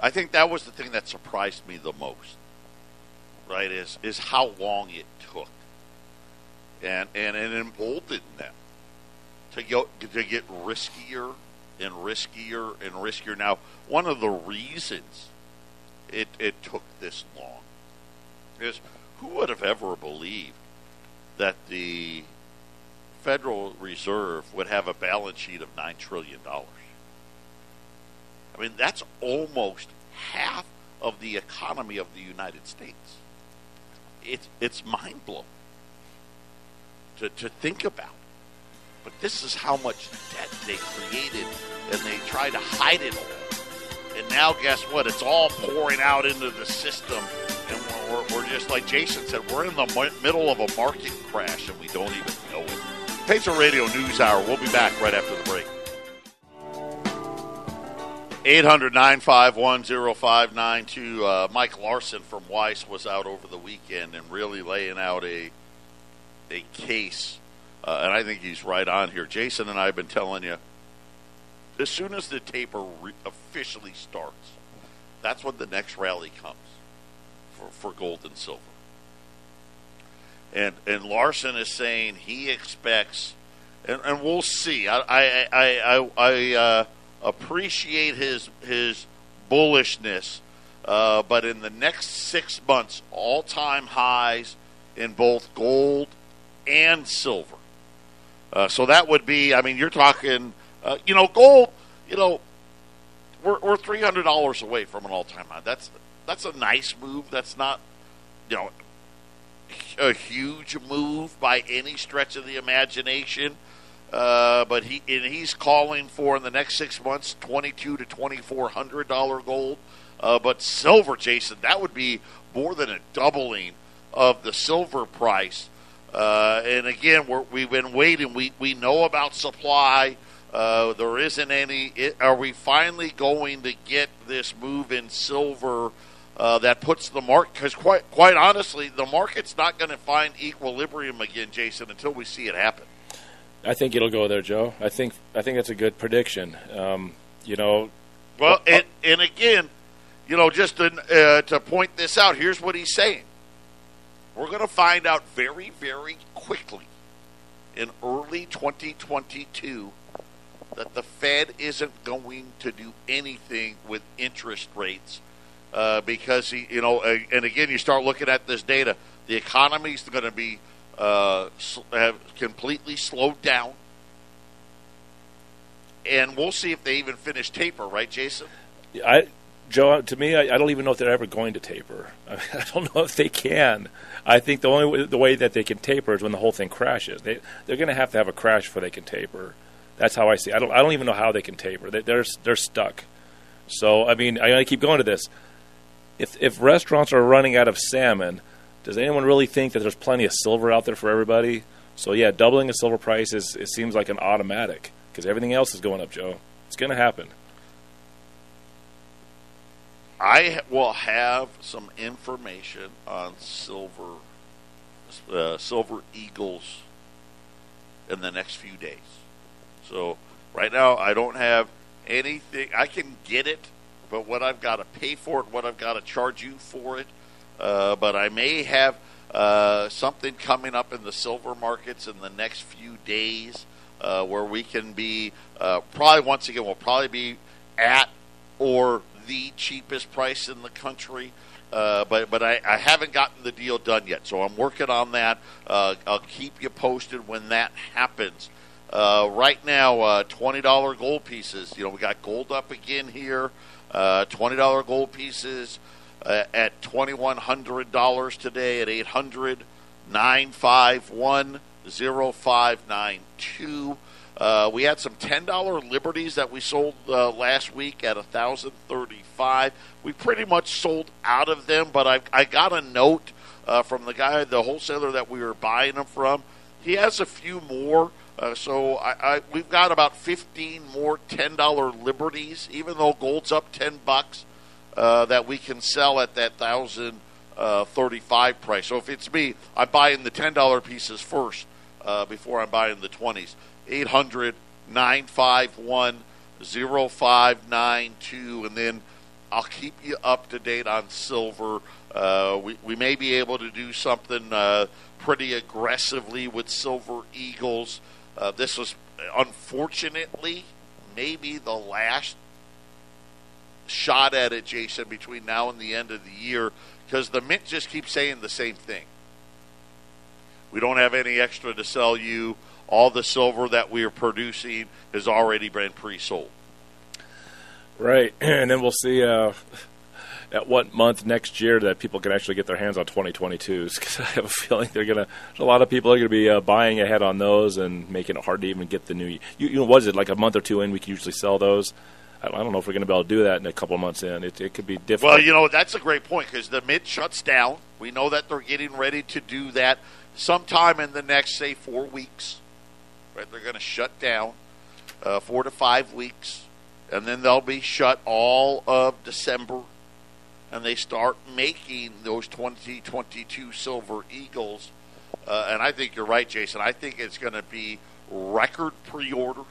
[0.00, 2.36] I think that was the thing that surprised me the most
[3.52, 5.48] right, is is how long it took,
[6.82, 8.54] and and it emboldened them
[9.54, 11.34] to go to get riskier
[11.78, 13.36] and riskier and riskier.
[13.36, 15.28] Now, one of the reasons
[16.10, 17.60] it it took this long
[18.60, 18.80] is
[19.20, 20.54] who would have ever believed
[21.36, 22.24] that the
[23.22, 26.68] Federal Reserve would have a balance sheet of nine trillion dollars.
[28.56, 29.88] I mean, that's almost
[30.32, 30.64] half
[31.00, 33.16] of the economy of the United States
[34.24, 35.44] it's it's mind blowing
[37.18, 38.14] to, to think about.
[39.04, 41.46] But this is how much debt they created,
[41.90, 44.16] and they try to hide it all.
[44.16, 45.06] And now, guess what?
[45.06, 47.18] It's all pouring out into the system,
[47.68, 47.80] and
[48.10, 51.78] we're, we're, just like Jason said, we're in the middle of a market crash, and
[51.80, 52.78] we don't even know it.
[53.26, 54.44] Patriot Radio News Hour.
[54.46, 55.31] We'll be back right after
[58.44, 61.24] 800 951 0592.
[61.24, 65.50] Uh, Mike Larson from Weiss was out over the weekend and really laying out a,
[66.50, 67.38] a case.
[67.84, 69.26] Uh, and I think he's right on here.
[69.26, 70.56] Jason and I have been telling you
[71.78, 74.52] as soon as the taper re- officially starts,
[75.22, 76.56] that's when the next rally comes
[77.52, 78.60] for, for gold and silver.
[80.52, 83.34] And, and Larson is saying he expects,
[83.86, 84.86] and, and we'll see.
[84.88, 86.84] I, I, I, I, I uh,
[87.22, 89.06] appreciate his his
[89.50, 90.40] bullishness
[90.84, 94.56] Uh, but in the next six months, all time highs
[94.96, 96.08] in both gold
[96.66, 97.56] and silver.
[98.52, 101.70] Uh, so that would be, I mean, you're talking, uh, you know, gold,
[102.08, 102.40] you know,
[103.44, 105.60] we're, we're $300 away from an all time high.
[105.60, 105.90] That's,
[106.26, 107.30] that's a nice move.
[107.30, 107.80] That's not,
[108.50, 108.70] you know,
[109.98, 113.56] a huge move by any stretch of the imagination.
[114.12, 118.04] Uh, but he and he's calling for in the next six months twenty two to
[118.04, 119.78] twenty four hundred dollar gold.
[120.20, 122.20] Uh, but silver, Jason, that would be
[122.54, 123.72] more than a doubling
[124.12, 125.68] of the silver price.
[126.12, 128.34] Uh, and again, we have been waiting.
[128.34, 130.16] We we know about supply.
[130.52, 131.92] Uh, there isn't any.
[131.96, 135.90] It, are we finally going to get this move in silver?
[136.36, 140.34] uh, that puts the market because quite quite honestly, the market's not going to find
[140.40, 142.84] equilibrium again, Jason, until we see it happen.
[143.64, 144.74] I think it'll go there, Joe.
[144.80, 146.56] I think I think that's a good prediction.
[146.72, 147.12] Um,
[147.44, 147.90] you know,
[148.38, 149.68] well, and, and again,
[150.26, 153.22] you know, just to, uh, to point this out, here's what he's saying.
[154.34, 156.86] We're going to find out very, very quickly
[157.76, 159.92] in early 2022
[160.74, 165.20] that the Fed isn't going to do anything with interest rates
[165.74, 168.96] uh, because he, you know, uh, and again, you start looking at this data.
[169.26, 170.58] The economy is going to be
[170.98, 171.48] uh,
[171.92, 173.74] have completely slowed down,
[176.04, 177.86] and we'll see if they even finish taper.
[177.86, 178.48] Right, Jason?
[179.04, 179.28] I,
[179.70, 182.10] Joe, to me, I, I don't even know if they're ever going to taper.
[182.28, 183.88] I, I don't know if they can.
[184.24, 186.52] I think the only way, the way that they can taper is when the whole
[186.52, 187.22] thing crashes.
[187.22, 189.54] They they're going to have to have a crash before they can taper.
[189.96, 190.50] That's how I see.
[190.50, 190.56] It.
[190.56, 191.90] I don't I don't even know how they can taper.
[191.90, 193.04] They, they're they're stuck.
[193.66, 195.28] So I mean, I, I keep going to this
[196.18, 198.40] if if restaurants are running out of salmon,
[198.84, 201.64] does anyone really think that there's plenty of silver out there for everybody?
[201.96, 205.74] So yeah, doubling the silver price is it seems like an automatic because everything else
[205.74, 206.36] is going up, Joe.
[206.66, 207.28] It's going to happen.
[210.20, 214.14] I will have some information on silver,
[215.30, 216.80] uh, silver eagles,
[218.08, 218.98] in the next few days.
[219.88, 220.16] So
[220.54, 221.68] right now, I don't have
[222.06, 222.68] anything.
[222.74, 223.66] I can get it
[224.12, 226.98] but what I've got to pay for it, what I've got to charge you for
[226.98, 227.06] it.
[227.58, 228.96] Uh, but I may have
[229.30, 233.66] uh, something coming up in the silver markets in the next few days
[234.00, 237.36] uh, where we can be uh, probably once again we'll probably be
[237.78, 238.08] at
[238.58, 241.32] or the cheapest price in the country.
[241.72, 245.12] Uh, but but I, I, haven't gotten the deal done yet, so I'm working on
[245.12, 245.38] that.
[245.66, 248.50] Uh, I'll keep you posted when that happens.
[248.90, 251.72] Uh, right now, uh, twenty dollar gold pieces.
[251.78, 253.50] You know, we got gold up again here.
[253.92, 255.78] Uh, $20 gold pieces
[256.24, 259.64] uh, at $2,100 today at 800
[260.10, 263.96] 951 0592.
[264.36, 269.72] Uh, we had some $10 liberties that we sold uh, last week at a 1035
[270.02, 273.32] We pretty much sold out of them, but I, I got a note
[273.66, 276.42] uh, from the guy, the wholesaler that we were buying them from.
[276.80, 282.02] He has a few more uh, so I, I, we've got about 15 more $10
[282.02, 284.44] liberties, even though gold's up 10 bucks,
[284.96, 287.20] uh, that we can sell at that thousand
[287.56, 288.86] uh, price.
[288.86, 291.66] So if it's me, I'm buying the $10 pieces first
[292.04, 293.54] uh, before I'm buying the 20s.
[293.88, 294.54] 800
[294.88, 296.18] 951
[296.62, 299.02] 0592, and then
[299.50, 301.80] I'll keep you up to date on silver.
[302.14, 304.86] Uh, we, we may be able to do something uh,
[305.18, 308.00] pretty aggressively with Silver Eagles.
[308.36, 308.94] Uh, this was
[309.36, 310.64] unfortunately
[311.14, 312.36] maybe the last
[313.86, 316.72] shot at it, Jason, between now and the end of the year
[317.06, 319.04] because the Mint just keeps saying the same thing.
[320.70, 322.56] We don't have any extra to sell you.
[322.88, 326.50] All the silver that we are producing has already been pre sold.
[327.98, 328.34] Right.
[328.40, 329.22] And then we'll see.
[329.22, 329.52] Uh,
[330.50, 334.20] at what month next year that people can actually get their hands on 2022s because
[334.20, 335.26] I have a feeling they're gonna
[335.58, 338.44] a lot of people are gonna be uh, buying ahead on those and making it
[338.44, 339.26] hard to even get the new.
[339.26, 341.58] You, you know, was it like a month or two in we can usually sell
[341.58, 341.94] those?
[342.42, 344.00] I, don't know if we're gonna be able to do that in a couple of
[344.00, 344.44] months in.
[344.44, 345.34] It, it could be difficult.
[345.34, 347.78] Well, you know that's a great point because the Mint shuts down.
[347.98, 349.98] We know that they're getting ready to do that
[350.34, 352.60] sometime in the next say four weeks.
[353.34, 354.52] Right, they're going to shut down
[355.22, 356.64] uh, four to five weeks,
[357.10, 359.82] and then they'll be shut all of December
[360.72, 364.90] and they start making those 2022 Silver Eagles.
[365.46, 366.80] Uh, and I think you're right, Jason.
[366.80, 367.98] I think it's going to be
[368.30, 369.66] record pre orders.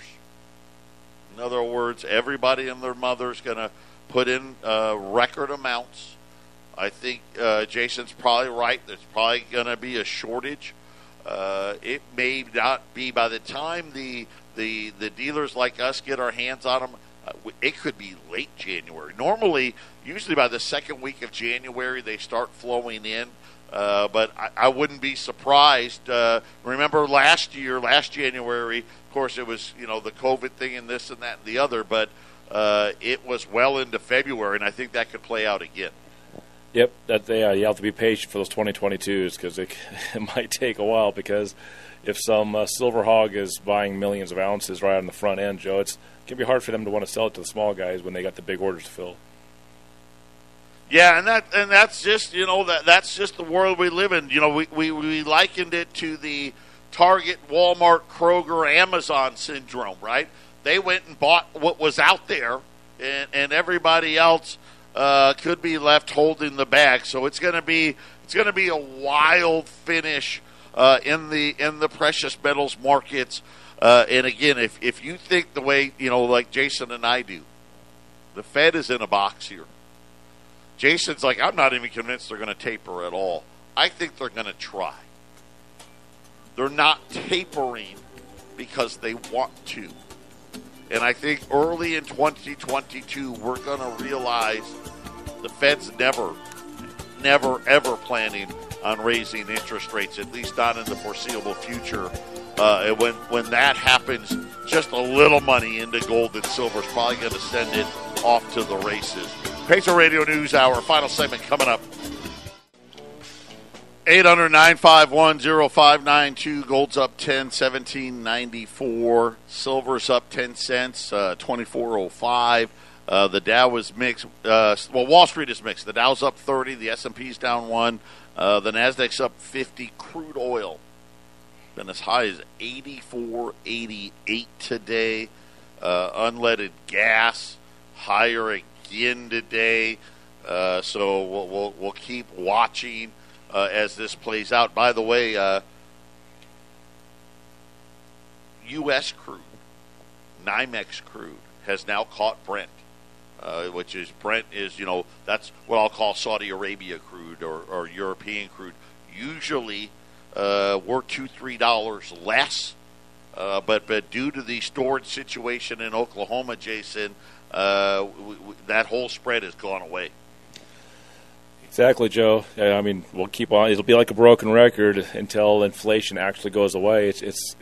[1.36, 3.71] In other words, everybody and their mother is going to
[4.09, 6.15] put in uh, record amounts.
[6.77, 8.82] I think uh, Jason's probably right.
[8.88, 10.73] There's probably going to be a shortage.
[11.25, 16.19] Uh, it may not be by the time the, the the dealers like us get
[16.19, 16.91] our hands on them
[17.27, 19.13] Uh, it could be late January.
[19.15, 23.29] Normally, usually by the second week of January, they start flowing in.
[23.72, 26.09] Uh, but I, I, wouldn't be surprised.
[26.09, 30.76] Uh, remember last year, last January, of course, it was you know the COVID thing
[30.76, 32.09] and this and that and the other, but
[32.49, 35.91] uh, it was well into February, and I think that could play out again.
[36.74, 39.76] Yep, that yeah, you have to be patient for those 2022s because it,
[40.13, 41.11] it might take a while.
[41.11, 41.55] Because
[42.03, 45.59] if some uh, silver hog is buying millions of ounces right on the front end,
[45.59, 47.47] Joe, it's it can be hard for them to want to sell it to the
[47.47, 49.15] small guys when they got the big orders to fill.
[50.92, 54.12] Yeah, and that and that's just you know that that's just the world we live
[54.12, 54.30] in.
[54.30, 56.54] You know, we we, we likened it to the
[56.92, 60.28] Target, Walmart, Kroger, Amazon syndrome, right?
[60.64, 62.60] They went and bought what was out there,
[63.00, 64.58] and, and everybody else
[64.94, 67.06] uh, could be left holding the bag.
[67.06, 70.42] So it's going to be it's going to be a wild finish
[70.76, 73.42] uh, in the in the precious metals markets.
[73.82, 77.22] Uh, and again, if if you think the way you know, like Jason and I
[77.22, 77.44] do,
[78.36, 79.66] the Fed is in a box here.
[80.82, 83.43] Jason's like, I'm not even convinced they're going to taper at all.
[83.77, 84.95] I think they're going to try.
[86.55, 87.97] They're not tapering
[88.57, 89.88] because they want to.
[90.89, 94.63] And I think early in 2022, we're going to realize
[95.43, 96.34] the Fed's never,
[97.21, 98.51] never, ever planning
[98.84, 102.09] on raising interest rates, at least not in the foreseeable future.
[102.57, 106.88] Uh, and when, when that happens, just a little money into gold and silver is
[106.88, 107.86] probably going to send it
[108.25, 109.32] off to the races.
[109.72, 111.80] Patriot Radio News Hour, final segment coming up.
[114.05, 116.65] 800 951 0592.
[116.65, 119.38] Gold's up 10, 1794.
[119.47, 122.69] Silver's up 10 cents, uh, 2405.
[123.07, 124.26] Uh, the Dow was mixed.
[124.43, 125.86] Uh, well, Wall Street is mixed.
[125.86, 126.76] The Dow's up 30.
[126.76, 128.01] The S&P's down 1.
[128.36, 129.93] Uh, the Nasdaq's up 50.
[129.97, 130.82] Crude oil
[131.76, 135.30] been as high as 84.88 today.
[135.82, 137.55] Uh, unleaded gas
[137.95, 138.51] higher
[138.92, 139.98] again today.
[140.46, 143.12] Uh, so we'll, we'll, we'll keep watching
[143.54, 144.76] uh, as this plays out.
[144.76, 145.62] By the way, uh,
[148.68, 149.12] U.S.
[149.12, 149.39] crude,
[150.46, 152.70] NYMEX crude, has now caught Brent,
[153.42, 157.62] uh, which is Brent is you know that's what I'll call Saudi Arabia crude or,
[157.70, 158.74] or European crude.
[159.16, 159.92] Usually,
[160.36, 162.76] uh, we're two three dollars less.
[163.36, 167.16] Uh, but but due to the storage situation in Oklahoma, Jason,
[167.52, 168.36] uh, we,
[168.68, 170.10] that whole spread has gone away.
[171.72, 172.43] Exactly, Joe.
[172.58, 173.72] I mean, we'll keep on.
[173.72, 177.08] It'll be like a broken record until inflation actually goes away.
[177.08, 177.56] It's it's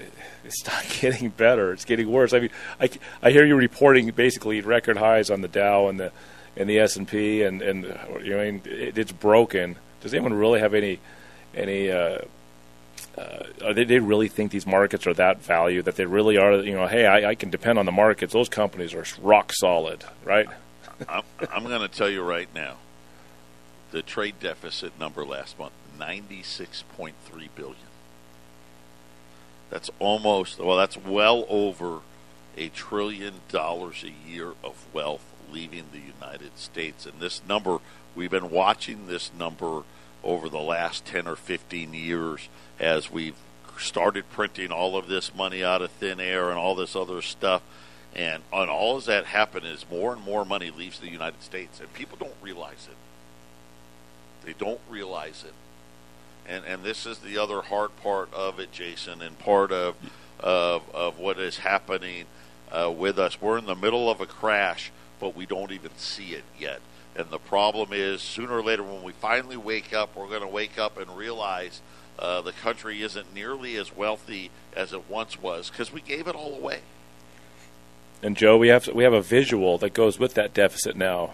[0.44, 1.74] it's not getting better.
[1.74, 2.34] It's getting worse.
[2.34, 2.90] I mean, I,
[3.22, 6.12] I hear you reporting basically record highs on the Dow and the
[6.58, 7.84] and the S and P, and and
[8.24, 9.76] you know, I mean, it, it's broken.
[10.02, 11.00] Does anyone really have any
[11.54, 11.92] any?
[11.92, 12.20] Uh,
[13.20, 16.56] uh, they, they really think these markets are that value that they really are.
[16.56, 18.34] You know, hey, I, I can depend on the markets.
[18.34, 20.48] Those companies are rock solid, right?
[21.08, 22.78] I'm, I'm going to tell you right now
[23.92, 27.14] the trade deficit number last month 96.3
[27.56, 27.76] billion
[29.70, 32.00] that's almost well that's well over
[32.58, 37.80] a trillion dollars a year of wealth leaving the United States and this number
[38.16, 39.84] we've been watching this number
[40.24, 42.50] over the last 10 or 15 years
[42.80, 43.36] as we've
[43.78, 47.62] started printing all of this money out of thin air and all this other stuff
[48.16, 51.80] and on all of that happen is more and more money leaves the United States
[51.80, 52.98] and people don't realize it
[54.50, 55.54] they don't realize it.
[56.48, 59.96] And and this is the other hard part of it, Jason, and part of
[60.40, 62.26] of of what is happening
[62.72, 63.42] uh, with us.
[63.42, 66.82] We're in the middle of a crash, but we don't even see it yet.
[67.20, 70.48] And the problem is, sooner or later, when we finally wake up, we're going to
[70.48, 71.82] wake up and realize
[72.18, 76.36] uh, the country isn't nearly as wealthy as it once was because we gave it
[76.36, 76.80] all away.
[78.24, 81.34] And Joe, we have we have a visual that goes with that deficit now: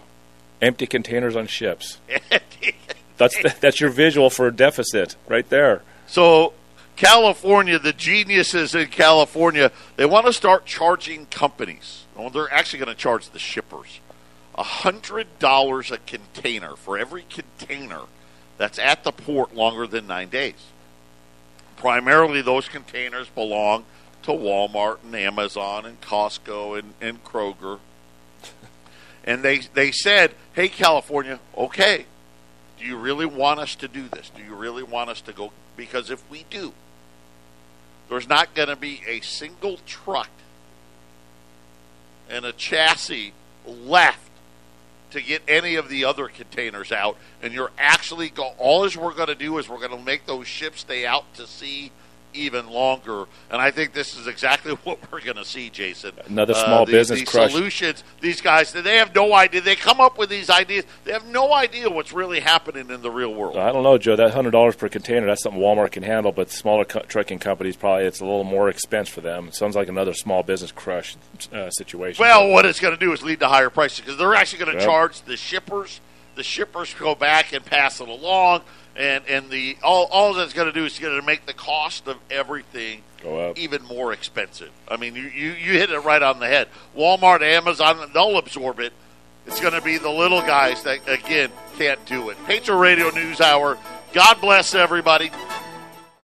[0.60, 1.98] empty containers on ships.
[3.16, 5.80] That's the, that's your visual for a deficit right there.
[6.06, 6.52] So
[6.96, 12.04] California, the geniuses in California, they want to start charging companies.
[12.14, 14.00] Well, they're actually going to charge the shippers
[14.56, 18.02] a hundred dollars a container for every container
[18.58, 20.66] that's at the port longer than nine days.
[21.76, 23.84] Primarily, those containers belong
[24.22, 27.80] to Walmart and Amazon and Costco and, and Kroger.
[29.24, 32.06] and they they said, "Hey, California, okay,
[32.78, 34.30] do you really want us to do this?
[34.34, 35.52] Do you really want us to go?
[35.76, 36.72] Because if we do,
[38.08, 40.30] there's not going to be a single truck
[42.28, 43.32] and a chassis
[43.66, 44.25] left
[45.16, 47.16] to get any of the other containers out.
[47.42, 48.52] And you're actually go.
[48.58, 51.46] All we're going to do is we're going to make those ships stay out to
[51.46, 51.90] sea
[52.36, 53.24] even longer.
[53.50, 56.12] And I think this is exactly what we're going to see, Jason.
[56.26, 57.52] Another small uh, these, business these crush.
[57.52, 58.04] solutions.
[58.20, 59.60] These guys, they have no idea.
[59.60, 60.84] They come up with these ideas.
[61.04, 63.56] They have no idea what's really happening in the real world.
[63.56, 64.16] I don't know, Joe.
[64.16, 67.76] That hundred dollars per container, that's something Walmart can handle, but smaller co- trucking companies
[67.76, 69.48] probably it's a little more expense for them.
[69.48, 71.16] It sounds like another small business crush
[71.52, 72.20] uh, situation.
[72.22, 74.72] Well, what it's going to do is lead to higher prices because they're actually going
[74.72, 74.84] to Yep.
[74.86, 76.00] charge the shippers.
[76.36, 78.60] The shippers go back and pass it along,
[78.94, 82.06] and and the all all that's going to do is going to make the cost
[82.08, 83.58] of everything Go up.
[83.58, 84.70] even more expensive.
[84.86, 86.68] I mean, you, you you hit it right on the head.
[86.96, 88.92] Walmart, Amazon, they'll absorb it.
[89.46, 92.36] It's going to be the little guys that again can't do it.
[92.46, 93.78] Patriot Radio News Hour.
[94.12, 95.30] God bless everybody.